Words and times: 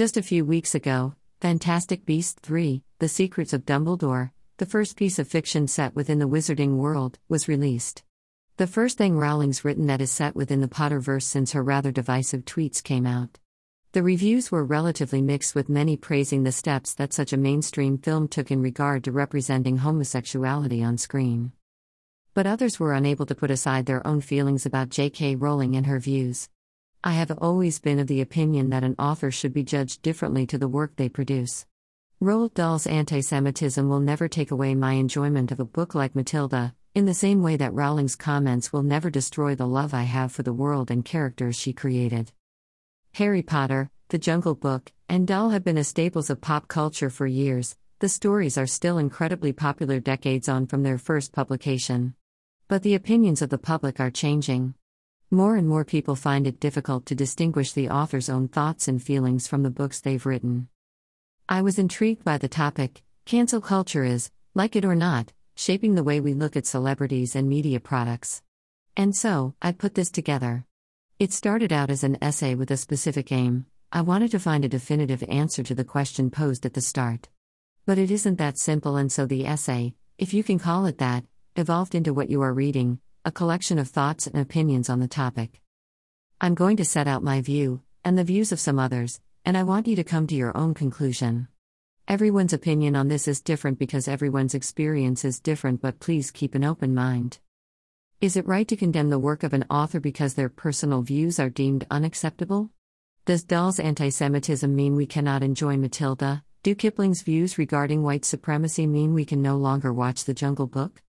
Just 0.00 0.16
a 0.16 0.22
few 0.22 0.46
weeks 0.46 0.74
ago, 0.74 1.14
Fantastic 1.42 2.06
Beasts 2.06 2.40
3 2.40 2.82
The 3.00 3.06
Secrets 3.06 3.52
of 3.52 3.66
Dumbledore, 3.66 4.30
the 4.56 4.64
first 4.64 4.96
piece 4.96 5.18
of 5.18 5.28
fiction 5.28 5.66
set 5.66 5.94
within 5.94 6.18
the 6.18 6.26
wizarding 6.26 6.76
world, 6.76 7.18
was 7.28 7.48
released. 7.48 8.02
The 8.56 8.66
first 8.66 8.96
thing 8.96 9.18
Rowling's 9.18 9.62
written 9.62 9.88
that 9.88 10.00
is 10.00 10.10
set 10.10 10.34
within 10.34 10.62
the 10.62 10.68
Potterverse 10.68 11.24
since 11.24 11.52
her 11.52 11.62
rather 11.62 11.92
divisive 11.92 12.46
tweets 12.46 12.82
came 12.82 13.04
out. 13.04 13.38
The 13.92 14.02
reviews 14.02 14.50
were 14.50 14.64
relatively 14.64 15.20
mixed, 15.20 15.54
with 15.54 15.68
many 15.68 15.98
praising 15.98 16.44
the 16.44 16.50
steps 16.50 16.94
that 16.94 17.12
such 17.12 17.34
a 17.34 17.36
mainstream 17.36 17.98
film 17.98 18.26
took 18.26 18.50
in 18.50 18.62
regard 18.62 19.04
to 19.04 19.12
representing 19.12 19.76
homosexuality 19.76 20.82
on 20.82 20.96
screen. 20.96 21.52
But 22.32 22.46
others 22.46 22.80
were 22.80 22.94
unable 22.94 23.26
to 23.26 23.34
put 23.34 23.50
aside 23.50 23.84
their 23.84 24.06
own 24.06 24.22
feelings 24.22 24.64
about 24.64 24.88
J.K. 24.88 25.36
Rowling 25.36 25.76
and 25.76 25.84
her 25.84 25.98
views. 25.98 26.48
I 27.02 27.12
have 27.12 27.30
always 27.38 27.78
been 27.78 27.98
of 27.98 28.08
the 28.08 28.20
opinion 28.20 28.68
that 28.70 28.84
an 28.84 28.94
author 28.98 29.30
should 29.30 29.54
be 29.54 29.64
judged 29.64 30.02
differently 30.02 30.46
to 30.48 30.58
the 30.58 30.68
work 30.68 30.96
they 30.96 31.08
produce. 31.08 31.64
Roald 32.22 32.52
Dahl's 32.52 32.86
anti 32.86 33.22
Semitism 33.22 33.88
will 33.88 34.00
never 34.00 34.28
take 34.28 34.50
away 34.50 34.74
my 34.74 34.92
enjoyment 34.92 35.50
of 35.50 35.58
a 35.58 35.64
book 35.64 35.94
like 35.94 36.14
Matilda, 36.14 36.74
in 36.94 37.06
the 37.06 37.14
same 37.14 37.42
way 37.42 37.56
that 37.56 37.72
Rowling's 37.72 38.16
comments 38.16 38.70
will 38.70 38.82
never 38.82 39.08
destroy 39.08 39.54
the 39.54 39.66
love 39.66 39.94
I 39.94 40.02
have 40.02 40.30
for 40.30 40.42
the 40.42 40.52
world 40.52 40.90
and 40.90 41.02
characters 41.02 41.56
she 41.56 41.72
created. 41.72 42.32
Harry 43.12 43.40
Potter, 43.40 43.90
The 44.10 44.18
Jungle 44.18 44.54
Book, 44.54 44.92
and 45.08 45.26
Dahl 45.26 45.48
have 45.50 45.64
been 45.64 45.78
a 45.78 45.84
staples 45.84 46.28
of 46.28 46.42
pop 46.42 46.68
culture 46.68 47.08
for 47.08 47.26
years, 47.26 47.78
the 48.00 48.10
stories 48.10 48.58
are 48.58 48.66
still 48.66 48.98
incredibly 48.98 49.54
popular 49.54 50.00
decades 50.00 50.50
on 50.50 50.66
from 50.66 50.82
their 50.82 50.98
first 50.98 51.32
publication. 51.32 52.12
But 52.68 52.82
the 52.82 52.94
opinions 52.94 53.40
of 53.40 53.48
the 53.48 53.56
public 53.56 54.00
are 54.00 54.10
changing. 54.10 54.74
More 55.32 55.54
and 55.54 55.68
more 55.68 55.84
people 55.84 56.16
find 56.16 56.44
it 56.44 56.58
difficult 56.58 57.06
to 57.06 57.14
distinguish 57.14 57.70
the 57.70 57.88
author's 57.88 58.28
own 58.28 58.48
thoughts 58.48 58.88
and 58.88 59.00
feelings 59.00 59.46
from 59.46 59.62
the 59.62 59.70
books 59.70 60.00
they've 60.00 60.26
written. 60.26 60.66
I 61.48 61.62
was 61.62 61.78
intrigued 61.78 62.24
by 62.24 62.36
the 62.36 62.48
topic 62.48 63.04
cancel 63.26 63.60
culture 63.60 64.02
is, 64.02 64.32
like 64.56 64.74
it 64.74 64.84
or 64.84 64.96
not, 64.96 65.32
shaping 65.54 65.94
the 65.94 66.02
way 66.02 66.18
we 66.18 66.34
look 66.34 66.56
at 66.56 66.66
celebrities 66.66 67.36
and 67.36 67.48
media 67.48 67.78
products. 67.78 68.42
And 68.96 69.14
so, 69.14 69.54
I 69.62 69.70
put 69.70 69.94
this 69.94 70.10
together. 70.10 70.64
It 71.20 71.32
started 71.32 71.72
out 71.72 71.90
as 71.90 72.02
an 72.02 72.18
essay 72.20 72.56
with 72.56 72.72
a 72.72 72.76
specific 72.76 73.30
aim. 73.30 73.66
I 73.92 74.00
wanted 74.00 74.32
to 74.32 74.40
find 74.40 74.64
a 74.64 74.68
definitive 74.68 75.22
answer 75.28 75.62
to 75.62 75.76
the 75.76 75.84
question 75.84 76.30
posed 76.30 76.66
at 76.66 76.74
the 76.74 76.80
start. 76.80 77.28
But 77.86 77.98
it 77.98 78.10
isn't 78.10 78.38
that 78.38 78.58
simple, 78.58 78.96
and 78.96 79.12
so 79.12 79.26
the 79.26 79.46
essay, 79.46 79.94
if 80.18 80.34
you 80.34 80.42
can 80.42 80.58
call 80.58 80.86
it 80.86 80.98
that, 80.98 81.22
evolved 81.54 81.94
into 81.94 82.12
what 82.12 82.30
you 82.30 82.42
are 82.42 82.52
reading 82.52 82.98
a 83.22 83.30
collection 83.30 83.78
of 83.78 83.86
thoughts 83.86 84.26
and 84.26 84.40
opinions 84.40 84.88
on 84.88 84.98
the 84.98 85.06
topic. 85.06 85.60
I'm 86.40 86.54
going 86.54 86.78
to 86.78 86.86
set 86.86 87.06
out 87.06 87.22
my 87.22 87.42
view, 87.42 87.82
and 88.02 88.16
the 88.16 88.24
views 88.24 88.50
of 88.50 88.58
some 88.58 88.78
others, 88.78 89.20
and 89.44 89.58
I 89.58 89.62
want 89.62 89.86
you 89.86 89.96
to 89.96 90.04
come 90.04 90.26
to 90.28 90.34
your 90.34 90.56
own 90.56 90.72
conclusion. 90.72 91.48
Everyone's 92.08 92.54
opinion 92.54 92.96
on 92.96 93.08
this 93.08 93.28
is 93.28 93.42
different 93.42 93.78
because 93.78 94.08
everyone's 94.08 94.54
experience 94.54 95.22
is 95.22 95.38
different, 95.38 95.82
but 95.82 96.00
please 96.00 96.30
keep 96.30 96.54
an 96.54 96.64
open 96.64 96.94
mind. 96.94 97.40
Is 98.22 98.36
it 98.36 98.46
right 98.46 98.66
to 98.66 98.76
condemn 98.76 99.10
the 99.10 99.18
work 99.18 99.42
of 99.42 99.52
an 99.52 99.66
author 99.68 100.00
because 100.00 100.32
their 100.32 100.48
personal 100.48 101.02
views 101.02 101.38
are 101.38 101.50
deemed 101.50 101.86
unacceptable? 101.90 102.70
Does 103.26 103.44
Dahl's 103.44 103.78
anti 103.78 104.08
Semitism 104.08 104.74
mean 104.74 104.96
we 104.96 105.06
cannot 105.06 105.42
enjoy 105.42 105.76
Matilda? 105.76 106.42
Do 106.62 106.74
Kipling's 106.74 107.20
views 107.20 107.58
regarding 107.58 108.02
white 108.02 108.24
supremacy 108.24 108.86
mean 108.86 109.12
we 109.12 109.26
can 109.26 109.42
no 109.42 109.58
longer 109.58 109.92
watch 109.92 110.24
The 110.24 110.34
Jungle 110.34 110.66
Book? 110.66 111.02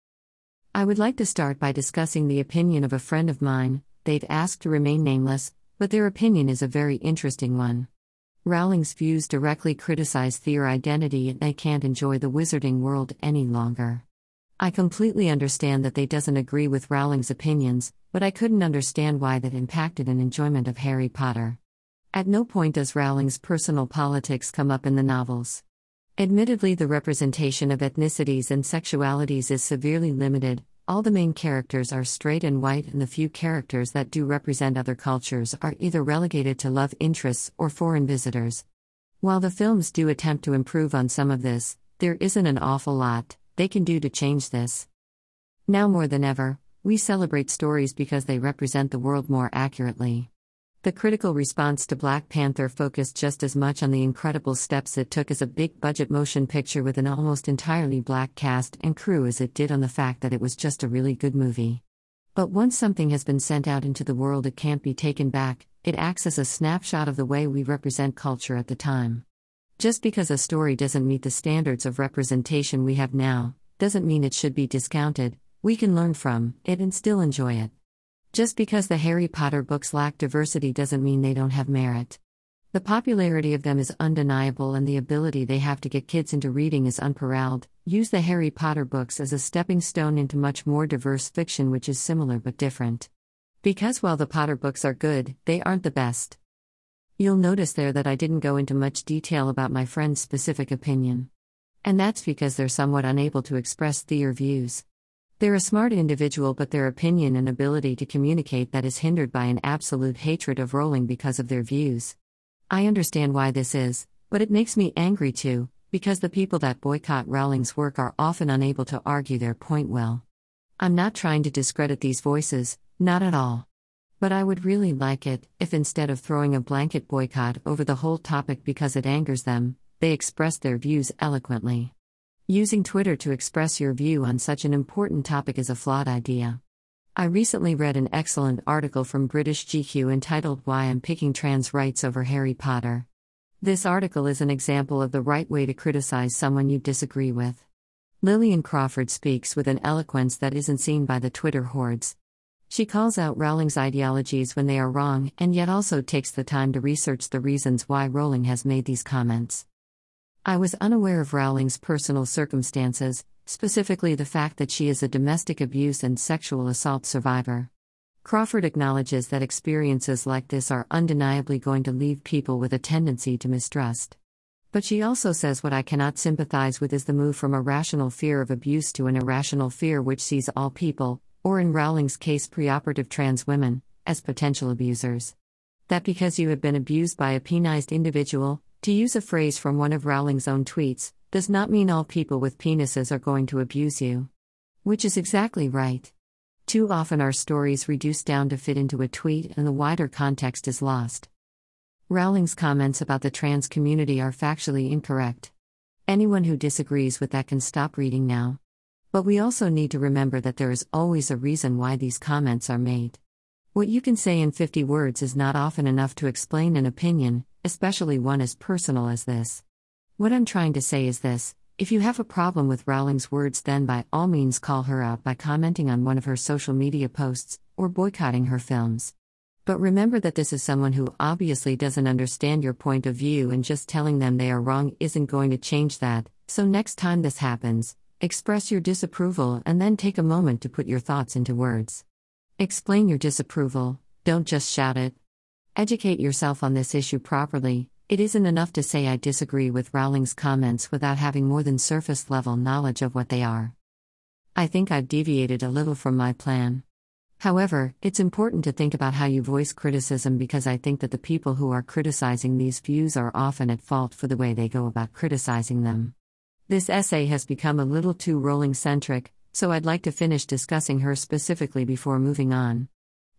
I 0.74 0.86
would 0.86 0.98
like 0.98 1.18
to 1.18 1.26
start 1.26 1.60
by 1.60 1.74
discussing 1.74 2.30
the 2.30 2.40
opinion 2.40 2.86
of 2.86 2.94
a 2.94 3.00
friend 3.00 3.30
of 3.30 3.42
mine. 3.42 3.84
They've 4.06 4.24
asked 4.30 4.62
to 4.62 4.70
remain 4.70 5.04
nameless, 5.04 5.54
but 5.78 5.92
their 5.92 6.08
opinion 6.08 6.48
is 6.48 6.62
a 6.62 6.68
very 6.68 6.96
interesting 6.96 7.58
one. 7.58 7.90
Rowling's 8.46 8.94
views 8.94 9.28
directly 9.28 9.76
criticize 9.76 10.40
their 10.40 10.70
identity 10.70 11.28
and 11.30 11.42
they 11.42 11.52
can't 11.52 11.84
enjoy 11.84 12.20
the 12.20 12.32
wizarding 12.32 12.80
world 12.80 13.12
any 13.22 13.44
longer. 13.46 14.04
I 14.62 14.72
completely 14.72 15.30
understand 15.30 15.84
that 15.84 15.94
they 15.94 16.06
doesn't 16.06 16.38
agree 16.38 16.70
with 16.70 16.90
Rowling's 16.90 17.30
opinions, 17.30 17.92
but 18.14 18.24
I 18.24 18.32
couldn't 18.32 18.64
understand 18.64 19.20
why 19.20 19.40
that 19.40 19.54
impacted 19.54 20.08
an 20.08 20.22
enjoyment 20.22 20.70
of 20.70 20.78
Harry 20.78 21.10
Potter. 21.10 21.58
At 22.14 22.28
no 22.28 22.46
point 22.46 22.76
does 22.76 22.96
Rowling's 22.96 23.38
personal 23.38 23.88
politics 23.88 24.52
come 24.52 24.72
up 24.72 24.86
in 24.86 24.96
the 24.96 25.04
novels. 25.04 25.64
Admittedly, 26.18 26.76
the 26.76 26.88
representation 26.88 27.72
of 27.72 27.80
ethnicities 27.80 28.52
and 28.52 28.64
sexualities 28.64 29.50
is 29.50 29.64
severely 29.64 30.12
limited, 30.12 30.62
all 30.88 31.02
the 31.02 31.10
main 31.10 31.34
characters 31.34 31.94
are 31.94 32.04
straight 32.04 32.44
and 32.44 32.62
white, 32.62 32.88
and 32.88 33.02
the 33.02 33.08
few 33.08 33.30
characters 33.30 33.92
that 33.92 34.12
do 34.12 34.26
represent 34.26 34.78
other 34.78 34.94
cultures 34.94 35.56
are 35.62 35.74
either 35.80 36.04
relegated 36.04 36.60
to 36.60 36.70
love 36.70 36.94
interests 37.00 37.50
or 37.58 37.70
foreign 37.70 38.06
visitors. 38.06 38.66
While 39.22 39.40
the 39.40 39.50
films 39.50 39.92
do 39.92 40.10
attempt 40.10 40.44
to 40.46 40.54
improve 40.54 40.94
on 40.94 41.08
some 41.08 41.32
of 41.32 41.44
this, 41.44 41.78
there 42.00 42.18
isn't 42.20 42.46
an 42.46 42.58
awful 42.58 42.94
lot 42.94 43.38
they 43.56 43.68
can 43.68 43.84
do 43.84 44.00
to 44.00 44.10
change 44.10 44.50
this. 44.50 44.88
Now 45.68 45.88
more 45.88 46.08
than 46.08 46.26
ever, 46.26 46.60
we 46.84 46.98
celebrate 46.98 47.50
stories 47.50 47.94
because 47.94 48.26
they 48.26 48.40
represent 48.40 48.92
the 48.92 49.00
world 49.00 49.30
more 49.30 49.50
accurately. 49.54 50.30
The 50.84 50.92
critical 50.92 51.36
response 51.36 51.86
to 51.88 51.96
Black 51.96 52.28
Panther 52.28 52.68
focused 52.68 53.16
just 53.16 53.44
as 53.44 53.56
much 53.56 53.84
on 53.84 53.92
the 53.92 54.02
incredible 54.02 54.56
steps 54.56 54.98
it 54.98 55.12
took 55.12 55.30
as 55.30 55.40
a 55.40 55.46
big 55.46 55.80
budget 55.80 56.10
motion 56.10 56.48
picture 56.48 56.82
with 56.82 56.98
an 56.98 57.06
almost 57.06 57.48
entirely 57.48 58.02
black 58.02 58.34
cast 58.34 58.80
and 58.82 58.96
crew 58.96 59.28
as 59.28 59.40
it 59.40 59.54
did 59.54 59.72
on 59.72 59.82
the 59.82 59.88
fact 59.88 60.22
that 60.22 60.34
it 60.34 60.42
was 60.42 60.56
just 60.56 60.82
a 60.82 60.88
really 60.88 61.14
good 61.14 61.36
movie. 61.36 61.84
But 62.34 62.50
once 62.50 62.76
something 62.76 63.12
has 63.12 63.24
been 63.24 63.40
sent 63.40 63.68
out 63.68 63.86
into 63.86 64.04
the 64.04 64.16
world, 64.16 64.48
it 64.48 64.56
can't 64.56 64.82
be 64.82 64.96
taken 64.96 65.30
back, 65.30 65.68
it 65.84 65.94
acts 66.00 66.26
as 66.26 66.40
a 66.40 66.46
snapshot 66.46 67.08
of 67.08 67.16
the 67.16 67.28
way 67.28 67.46
we 67.46 67.62
represent 67.62 68.16
culture 68.16 68.58
at 68.58 68.66
the 68.66 68.76
time. 68.76 69.24
Just 69.78 70.02
because 70.02 70.32
a 70.32 70.38
story 70.40 70.76
doesn't 70.76 71.08
meet 71.08 71.22
the 71.22 71.30
standards 71.30 71.86
of 71.86 72.00
representation 72.00 72.84
we 72.84 72.96
have 72.96 73.14
now, 73.14 73.54
doesn't 73.78 74.08
mean 74.08 74.24
it 74.24 74.34
should 74.34 74.56
be 74.56 74.66
discounted, 74.66 75.38
we 75.62 75.76
can 75.76 75.94
learn 75.94 76.16
from 76.16 76.56
it 76.66 76.80
and 76.80 76.92
still 76.92 77.22
enjoy 77.22 77.54
it. 77.54 77.70
Just 78.34 78.56
because 78.56 78.88
the 78.88 78.96
Harry 78.96 79.28
Potter 79.28 79.62
books 79.62 79.94
lack 79.94 80.18
diversity 80.18 80.72
doesn't 80.72 81.04
mean 81.04 81.22
they 81.22 81.34
don't 81.34 81.50
have 81.50 81.68
merit. 81.68 82.18
The 82.72 82.80
popularity 82.80 83.54
of 83.54 83.64
them 83.64 83.78
is 83.78 83.94
undeniable, 84.00 84.74
and 84.74 84.88
the 84.88 84.96
ability 84.96 85.44
they 85.44 85.58
have 85.58 85.82
to 85.82 85.90
get 85.90 86.08
kids 86.08 86.32
into 86.32 86.50
reading 86.50 86.86
is 86.86 86.98
unparalleled. 86.98 87.68
Use 87.84 88.10
the 88.10 88.22
Harry 88.22 88.50
Potter 88.50 88.86
books 88.86 89.20
as 89.20 89.34
a 89.34 89.40
stepping 89.40 89.82
stone 89.82 90.18
into 90.18 90.38
much 90.38 90.66
more 90.66 90.88
diverse 90.88 91.30
fiction, 91.30 91.72
which 91.72 91.90
is 91.90 92.00
similar 92.00 92.40
but 92.40 92.56
different. 92.56 93.10
Because 93.64 94.02
while 94.02 94.16
the 94.16 94.26
Potter 94.26 94.56
books 94.56 94.86
are 94.86 94.94
good, 94.94 95.36
they 95.44 95.62
aren't 95.64 95.84
the 95.84 95.92
best. 95.92 96.38
You'll 97.18 97.36
notice 97.36 97.74
there 97.74 97.92
that 97.92 98.08
I 98.08 98.16
didn't 98.16 98.40
go 98.40 98.56
into 98.56 98.74
much 98.74 99.04
detail 99.04 99.50
about 99.50 99.74
my 99.74 99.84
friend's 99.84 100.22
specific 100.22 100.72
opinion. 100.72 101.30
And 101.84 102.00
that's 102.00 102.24
because 102.24 102.56
they're 102.56 102.70
somewhat 102.70 103.04
unable 103.04 103.42
to 103.44 103.58
express 103.58 104.04
their 104.04 104.32
views. 104.32 104.86
They're 105.42 105.56
a 105.56 105.60
smart 105.60 105.92
individual, 105.92 106.54
but 106.54 106.70
their 106.70 106.86
opinion 106.86 107.36
and 107.36 107.50
ability 107.50 107.96
to 107.96 108.06
communicate 108.06 108.74
that 108.74 108.86
is 108.86 109.00
hindered 109.00 109.32
by 109.32 109.46
an 109.46 109.60
absolute 109.64 110.18
hatred 110.18 110.60
of 110.60 110.76
Rowling 110.76 111.08
because 111.08 111.40
of 111.40 111.48
their 111.48 111.64
views. 111.64 112.16
I 112.70 112.86
understand 112.86 113.34
why 113.34 113.50
this 113.50 113.74
is, 113.74 114.06
but 114.30 114.44
it 114.44 114.52
makes 114.52 114.78
me 114.78 114.94
angry 114.96 115.32
too, 115.32 115.68
because 115.90 116.20
the 116.20 116.30
people 116.30 116.60
that 116.60 116.80
boycott 116.80 117.28
Rowling's 117.28 117.76
work 117.76 117.98
are 117.98 118.14
often 118.20 118.52
unable 118.52 118.86
to 118.86 119.02
argue 119.04 119.40
their 119.40 119.56
point 119.56 119.90
well. 119.90 120.24
I'm 120.80 120.94
not 120.94 121.16
trying 121.16 121.42
to 121.42 121.50
discredit 121.50 122.02
these 122.02 122.22
voices, 122.22 122.78
not 123.00 123.24
at 123.24 123.34
all. 123.34 123.68
But 124.20 124.32
I 124.32 124.44
would 124.44 124.64
really 124.64 124.94
like 124.94 125.26
it 125.26 125.48
if 125.60 125.74
instead 125.74 126.12
of 126.12 126.20
throwing 126.20 126.54
a 126.54 126.62
blanket 126.62 127.08
boycott 127.08 127.58
over 127.66 127.84
the 127.84 127.96
whole 127.96 128.20
topic 128.20 128.64
because 128.64 128.96
it 128.96 129.08
angers 129.08 129.42
them, 129.42 129.78
they 130.02 130.12
express 130.12 130.60
their 130.60 130.78
views 130.78 131.12
eloquently. 131.18 131.96
Using 132.48 132.84
Twitter 132.84 133.16
to 133.18 133.32
express 133.32 133.80
your 133.80 133.94
view 133.94 134.26
on 134.26 134.38
such 134.40 134.66
an 134.66 134.74
important 134.74 135.26
topic 135.26 135.58
is 135.58 135.70
a 135.70 135.76
flawed 135.76 136.08
idea. 136.08 136.60
I 137.16 137.26
recently 137.26 137.76
read 137.76 137.96
an 137.96 138.10
excellent 138.12 138.62
article 138.66 139.04
from 139.04 139.28
British 139.28 139.66
GQ 139.68 140.12
entitled 140.12 140.62
Why 140.66 140.86
I'm 140.86 141.00
Picking 141.00 141.32
Trans 141.34 141.74
Rights 141.74 142.04
Over 142.04 142.24
Harry 142.24 142.54
Potter. 142.54 143.06
This 143.62 143.86
article 143.86 144.28
is 144.28 144.42
an 144.42 144.50
example 144.50 145.02
of 145.02 145.12
the 145.12 145.22
right 145.22 145.50
way 145.50 145.66
to 145.66 145.74
criticize 145.74 146.36
someone 146.36 146.70
you 146.70 146.80
disagree 146.80 147.32
with. 147.32 147.64
Lillian 148.22 148.64
Crawford 148.64 149.10
speaks 149.10 149.56
with 149.56 149.68
an 149.68 149.80
eloquence 149.84 150.36
that 150.38 150.54
isn't 150.54 150.80
seen 150.80 151.06
by 151.06 151.20
the 151.20 151.30
Twitter 151.30 151.64
hordes. 151.64 152.18
She 152.68 152.86
calls 152.86 153.18
out 153.18 153.38
Rowling's 153.38 153.78
ideologies 153.78 154.56
when 154.56 154.66
they 154.66 154.80
are 154.80 154.92
wrong 154.92 155.32
and 155.38 155.56
yet 155.56 155.70
also 155.70 156.02
takes 156.02 156.32
the 156.32 156.44
time 156.44 156.74
to 156.74 156.82
research 156.82 157.30
the 157.30 157.40
reasons 157.40 157.88
why 157.88 158.08
Rowling 158.08 158.46
has 158.46 158.66
made 158.66 158.86
these 158.86 159.04
comments. 159.04 159.68
I 160.44 160.58
was 160.58 160.74
unaware 160.82 161.22
of 161.22 161.36
Rowling's 161.36 161.78
personal 161.78 162.26
circumstances, 162.26 163.24
specifically 163.46 164.16
the 164.16 164.26
fact 164.26 164.58
that 164.58 164.72
she 164.72 164.90
is 164.90 165.04
a 165.04 165.08
domestic 165.08 165.62
abuse 165.62 166.04
and 166.04 166.20
sexual 166.20 166.68
assault 166.68 167.06
survivor. 167.06 167.70
Crawford 168.24 168.66
acknowledges 168.66 169.28
that 169.28 169.44
experiences 169.44 170.26
like 170.26 170.48
this 170.48 170.72
are 170.72 170.88
undeniably 170.90 171.60
going 171.60 171.84
to 171.84 171.92
leave 171.92 172.24
people 172.24 172.58
with 172.58 172.74
a 172.74 172.80
tendency 172.80 173.38
to 173.38 173.48
mistrust. 173.48 174.18
But 174.72 174.84
she 174.84 175.04
also 175.04 175.32
says 175.32 175.62
what 175.62 175.74
I 175.74 175.84
cannot 175.84 176.18
sympathize 176.18 176.82
with 176.82 176.92
is 176.92 177.04
the 177.04 177.14
move 177.14 177.36
from 177.36 177.54
a 177.54 177.62
rational 177.62 178.10
fear 178.10 178.42
of 178.42 178.50
abuse 178.50 178.92
to 178.94 179.06
an 179.06 179.18
irrational 179.18 179.70
fear 179.70 180.02
which 180.02 180.22
sees 180.24 180.50
all 180.56 180.72
people, 180.72 181.22
or 181.44 181.60
in 181.60 181.72
Rowling's 181.72 182.18
case, 182.18 182.48
preoperative 182.48 183.10
trans 183.10 183.46
women, 183.46 183.84
as 184.08 184.22
potential 184.22 184.72
abusers. 184.72 185.36
That 185.90 186.04
because 186.04 186.40
you 186.40 186.50
have 186.50 186.62
been 186.62 186.76
abused 186.76 187.16
by 187.16 187.34
a 187.34 187.40
penized 187.40 187.92
individual, 187.92 188.64
To 188.84 188.92
use 188.92 189.16
a 189.16 189.22
phrase 189.22 189.60
from 189.60 189.78
one 189.78 189.94
of 189.94 190.08
Rowling's 190.08 190.48
own 190.48 190.66
tweets, 190.66 191.14
does 191.30 191.48
not 191.48 191.70
mean 191.70 191.92
all 191.92 192.04
people 192.04 192.40
with 192.40 192.58
penises 192.58 193.12
are 193.12 193.20
going 193.20 193.46
to 193.46 193.60
abuse 193.60 194.02
you. 194.02 194.30
Which 194.82 195.06
is 195.06 195.18
exactly 195.18 195.70
right. 195.70 196.12
Too 196.66 196.92
often 196.92 197.22
our 197.22 197.32
stories 197.32 197.88
reduce 197.88 198.24
down 198.24 198.50
to 198.50 198.58
fit 198.58 198.78
into 198.78 199.04
a 199.04 199.08
tweet 199.08 199.54
and 199.56 199.68
the 199.68 199.72
wider 199.72 200.08
context 200.08 200.68
is 200.68 200.82
lost. 200.82 201.30
Rowling's 202.10 202.56
comments 202.56 203.02
about 203.02 203.22
the 203.22 203.30
trans 203.30 203.68
community 203.68 204.20
are 204.20 204.32
factually 204.32 204.92
incorrect. 204.92 205.52
Anyone 206.08 206.46
who 206.46 206.58
disagrees 206.58 207.20
with 207.20 207.30
that 207.32 207.46
can 207.46 207.60
stop 207.60 207.98
reading 207.98 208.26
now. 208.26 208.60
But 209.12 209.26
we 209.26 209.38
also 209.38 209.70
need 209.70 209.92
to 209.92 210.00
remember 210.00 210.42
that 210.42 210.58
there 210.58 210.72
is 210.72 210.88
always 210.92 211.30
a 211.30 211.38
reason 211.38 211.78
why 211.78 211.98
these 211.98 212.18
comments 212.18 212.68
are 212.68 212.80
made. 212.80 213.20
What 213.74 213.88
you 213.88 214.02
can 214.02 214.18
say 214.18 214.42
in 214.42 214.52
50 214.52 214.84
words 214.84 215.22
is 215.22 215.34
not 215.34 215.56
often 215.56 215.88
enough 215.88 216.14
to 216.16 216.28
explain 216.28 216.76
an 216.76 216.86
opinion, 216.86 217.46
especially 217.64 218.20
one 218.20 218.42
as 218.42 218.54
personal 218.54 219.08
as 219.08 219.24
this. 219.24 219.64
What 220.18 220.34
I'm 220.34 220.44
trying 220.44 220.74
to 220.74 220.82
say 220.82 221.08
is 221.08 221.20
this 221.20 221.56
if 221.78 221.90
you 221.90 222.02
have 222.02 222.20
a 222.20 222.26
problem 222.26 222.68
with 222.68 222.86
Rowling's 222.86 223.32
words, 223.32 223.62
then 223.62 223.86
by 223.86 224.04
all 224.12 224.28
means 224.28 224.60
call 224.60 224.84
her 224.84 225.02
out 225.02 225.24
by 225.24 225.36
commenting 225.36 225.90
on 225.90 226.04
one 226.04 226.18
of 226.18 226.26
her 226.26 226.36
social 226.36 226.74
media 226.74 227.08
posts 227.08 227.60
or 227.78 227.88
boycotting 227.88 228.48
her 228.48 228.60
films. 228.60 229.14
But 229.64 229.80
remember 229.80 230.20
that 230.20 230.36
this 230.36 230.52
is 230.52 230.62
someone 230.62 230.92
who 230.92 231.16
obviously 231.18 231.78
doesn't 231.78 232.08
understand 232.08 232.66
your 232.66 232.74
point 232.74 233.06
of 233.06 233.16
view, 233.16 233.52
and 233.52 233.64
just 233.64 233.88
telling 233.88 234.20
them 234.20 234.36
they 234.36 234.52
are 234.52 234.62
wrong 234.62 234.98
isn't 235.00 235.28
going 235.28 235.50
to 235.52 235.58
change 235.58 236.00
that. 236.00 236.28
So, 236.46 236.66
next 236.66 236.96
time 236.96 237.22
this 237.22 237.38
happens, 237.38 237.96
express 238.20 238.70
your 238.70 238.82
disapproval 238.82 239.64
and 239.66 239.80
then 239.82 239.96
take 239.96 240.18
a 240.18 240.24
moment 240.24 240.60
to 240.64 240.70
put 240.70 240.88
your 240.88 241.00
thoughts 241.00 241.38
into 241.38 241.56
words. 241.56 242.04
Explain 242.62 243.10
your 243.10 243.18
disapproval, 243.18 244.00
don't 244.24 244.46
just 244.46 244.72
shout 244.72 244.96
it. 244.96 245.16
Educate 245.76 246.20
yourself 246.20 246.62
on 246.62 246.76
this 246.76 246.94
issue 246.94 247.18
properly. 247.18 247.90
It 248.08 248.20
isn't 248.20 248.46
enough 248.46 248.72
to 248.74 248.84
say 248.84 249.08
I 249.08 249.16
disagree 249.16 249.72
with 249.72 249.92
Rowling's 249.96 250.36
comments 250.36 250.92
without 250.92 251.18
having 251.18 251.48
more 251.48 251.64
than 251.64 251.80
surface 251.80 252.30
level 252.30 252.56
knowledge 252.58 253.02
of 253.02 253.16
what 253.16 253.30
they 253.30 253.42
are. 253.42 253.74
I 254.56 254.68
think 254.68 254.92
I've 254.92 255.08
deviated 255.08 255.64
a 255.64 255.70
little 255.70 255.96
from 255.96 256.16
my 256.16 256.34
plan. 256.34 256.84
However, 257.40 257.96
it's 258.00 258.20
important 258.20 258.64
to 258.66 258.72
think 258.72 258.94
about 258.94 259.16
how 259.16 259.26
you 259.26 259.42
voice 259.42 259.74
criticism 259.74 260.38
because 260.38 260.68
I 260.68 260.78
think 260.78 261.00
that 261.00 261.10
the 261.10 261.18
people 261.18 261.56
who 261.56 261.72
are 261.72 261.82
criticizing 261.82 262.60
these 262.60 262.80
views 262.80 263.18
are 263.18 263.32
often 263.34 263.72
at 263.72 263.82
fault 263.82 264.14
for 264.14 264.28
the 264.28 264.38
way 264.38 264.54
they 264.54 264.70
go 264.70 264.86
about 264.86 265.14
criticizing 265.14 265.82
them. 265.82 266.14
This 266.68 266.92
essay 266.92 267.26
has 267.26 267.44
become 267.44 267.80
a 267.80 267.86
little 267.86 268.14
too 268.14 268.38
Rowling 268.38 268.76
centric, 268.76 269.34
so 269.54 269.72
I'd 269.72 269.86
like 269.86 270.04
to 270.04 270.12
finish 270.12 270.46
discussing 270.46 271.00
her 271.00 271.16
specifically 271.16 271.86
before 271.86 272.20
moving 272.20 272.54
on. 272.54 272.88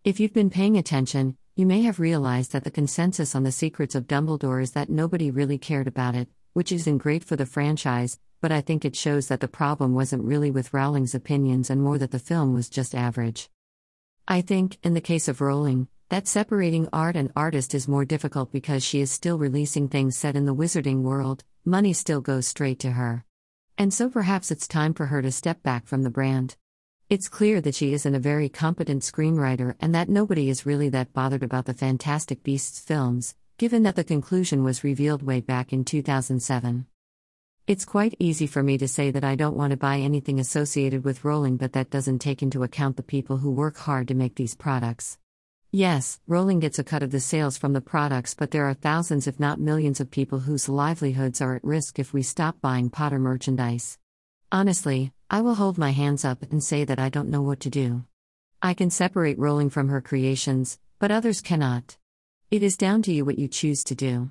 If 0.03 0.19
you've 0.19 0.33
been 0.33 0.49
paying 0.49 0.77
attention, 0.77 1.37
you 1.55 1.65
may 1.65 1.83
have 1.83 1.99
realized 1.99 2.51
that 2.51 2.63
the 2.63 2.71
consensus 2.71 3.35
on 3.35 3.43
the 3.43 3.51
secrets 3.51 3.95
of 3.95 4.07
Dumbledore 4.07 4.61
is 4.61 4.71
that 4.71 4.89
nobody 4.89 5.31
really 5.31 5.57
cared 5.57 5.87
about 5.87 6.15
it, 6.15 6.27
which 6.53 6.71
isn't 6.71 6.97
great 6.97 7.23
for 7.23 7.35
the 7.35 7.45
franchise, 7.45 8.19
but 8.41 8.51
I 8.51 8.61
think 8.61 8.83
it 8.83 8.95
shows 8.95 9.27
that 9.27 9.39
the 9.39 9.47
problem 9.47 9.93
wasn't 9.93 10.23
really 10.23 10.51
with 10.51 10.73
Rowling's 10.73 11.15
opinions 11.15 11.69
and 11.69 11.81
more 11.81 11.97
that 11.97 12.11
the 12.11 12.19
film 12.19 12.53
was 12.53 12.69
just 12.69 12.93
average. 12.93 13.49
I 14.27 14.41
think, 14.41 14.77
in 14.83 14.93
the 14.93 15.01
case 15.01 15.27
of 15.27 15.41
Rowling, 15.41 15.87
that 16.09 16.27
separating 16.27 16.87
art 16.93 17.15
and 17.15 17.31
artist 17.35 17.73
is 17.73 17.87
more 17.87 18.05
difficult 18.05 18.51
because 18.51 18.83
she 18.83 19.01
is 19.01 19.09
still 19.11 19.37
releasing 19.37 19.87
things 19.87 20.17
set 20.17 20.35
in 20.35 20.45
the 20.45 20.53
wizarding 20.53 21.01
world, 21.01 21.43
money 21.65 21.93
still 21.93 22.21
goes 22.21 22.45
straight 22.45 22.79
to 22.79 22.91
her. 22.91 23.25
And 23.77 23.93
so 23.93 24.09
perhaps 24.09 24.51
it's 24.51 24.67
time 24.67 24.93
for 24.93 25.07
her 25.07 25.21
to 25.21 25.31
step 25.31 25.63
back 25.63 25.87
from 25.87 26.03
the 26.03 26.09
brand. 26.09 26.55
It's 27.09 27.27
clear 27.27 27.59
that 27.61 27.75
she 27.75 27.93
isn't 27.93 28.15
a 28.15 28.19
very 28.19 28.49
competent 28.49 29.01
screenwriter 29.01 29.75
and 29.79 29.93
that 29.93 30.09
nobody 30.09 30.49
is 30.49 30.65
really 30.65 30.89
that 30.89 31.13
bothered 31.13 31.43
about 31.43 31.65
the 31.65 31.73
Fantastic 31.73 32.43
Beasts 32.43 32.79
films, 32.79 33.35
given 33.57 33.83
that 33.83 33.95
the 33.95 34.03
conclusion 34.03 34.63
was 34.63 34.83
revealed 34.83 35.23
way 35.23 35.41
back 35.41 35.73
in 35.73 35.85
2007. 35.85 36.85
It's 37.65 37.85
quite 37.85 38.15
easy 38.19 38.45
for 38.45 38.61
me 38.61 38.77
to 38.77 38.87
say 38.87 39.09
that 39.11 39.23
I 39.23 39.35
don't 39.35 39.55
want 39.55 39.71
to 39.71 39.77
buy 39.77 39.99
anything 39.99 40.39
associated 40.39 41.03
with 41.03 41.23
Rowling, 41.23 41.57
but 41.57 41.73
that 41.73 41.89
doesn't 41.89 42.19
take 42.19 42.43
into 42.43 42.63
account 42.63 42.97
the 42.97 43.03
people 43.03 43.37
who 43.37 43.51
work 43.51 43.77
hard 43.77 44.07
to 44.09 44.13
make 44.13 44.35
these 44.35 44.53
products. 44.53 45.17
Yes, 45.75 46.19
Rowling 46.27 46.59
gets 46.59 46.77
a 46.77 46.83
cut 46.83 47.01
of 47.01 47.09
the 47.09 47.19
sales 47.19 47.57
from 47.57 47.73
the 47.73 47.81
products, 47.81 48.35
but 48.35 48.51
there 48.51 48.65
are 48.65 48.75
thousands, 48.75 49.25
if 49.25 49.39
not 49.39 49.59
millions, 49.59 49.99
of 49.99 50.11
people 50.11 50.41
whose 50.41 50.69
livelihoods 50.69 51.41
are 51.41 51.55
at 51.55 51.63
risk 51.63 51.97
if 51.97 52.13
we 52.13 52.21
stop 52.21 52.61
buying 52.61 52.91
Potter 52.91 53.17
merchandise. 53.17 53.97
Honestly, 54.51 55.13
I 55.31 55.41
will 55.41 55.55
hold 55.55 55.79
my 55.79 55.89
hands 55.89 56.23
up 56.23 56.43
and 56.43 56.63
say 56.63 56.83
that 56.83 56.99
I 56.99 57.09
don't 57.09 57.31
know 57.31 57.41
what 57.41 57.59
to 57.61 57.71
do. 57.71 58.03
I 58.61 58.75
can 58.75 58.91
separate 58.91 59.39
Rowling 59.39 59.71
from 59.71 59.89
her 59.89 59.99
creations, 59.99 60.77
but 60.99 61.09
others 61.09 61.41
cannot. 61.41 61.97
It 62.51 62.61
is 62.61 62.77
down 62.77 63.01
to 63.01 63.11
you 63.11 63.25
what 63.25 63.39
you 63.39 63.47
choose 63.47 63.83
to 63.85 63.95
do. 63.95 64.29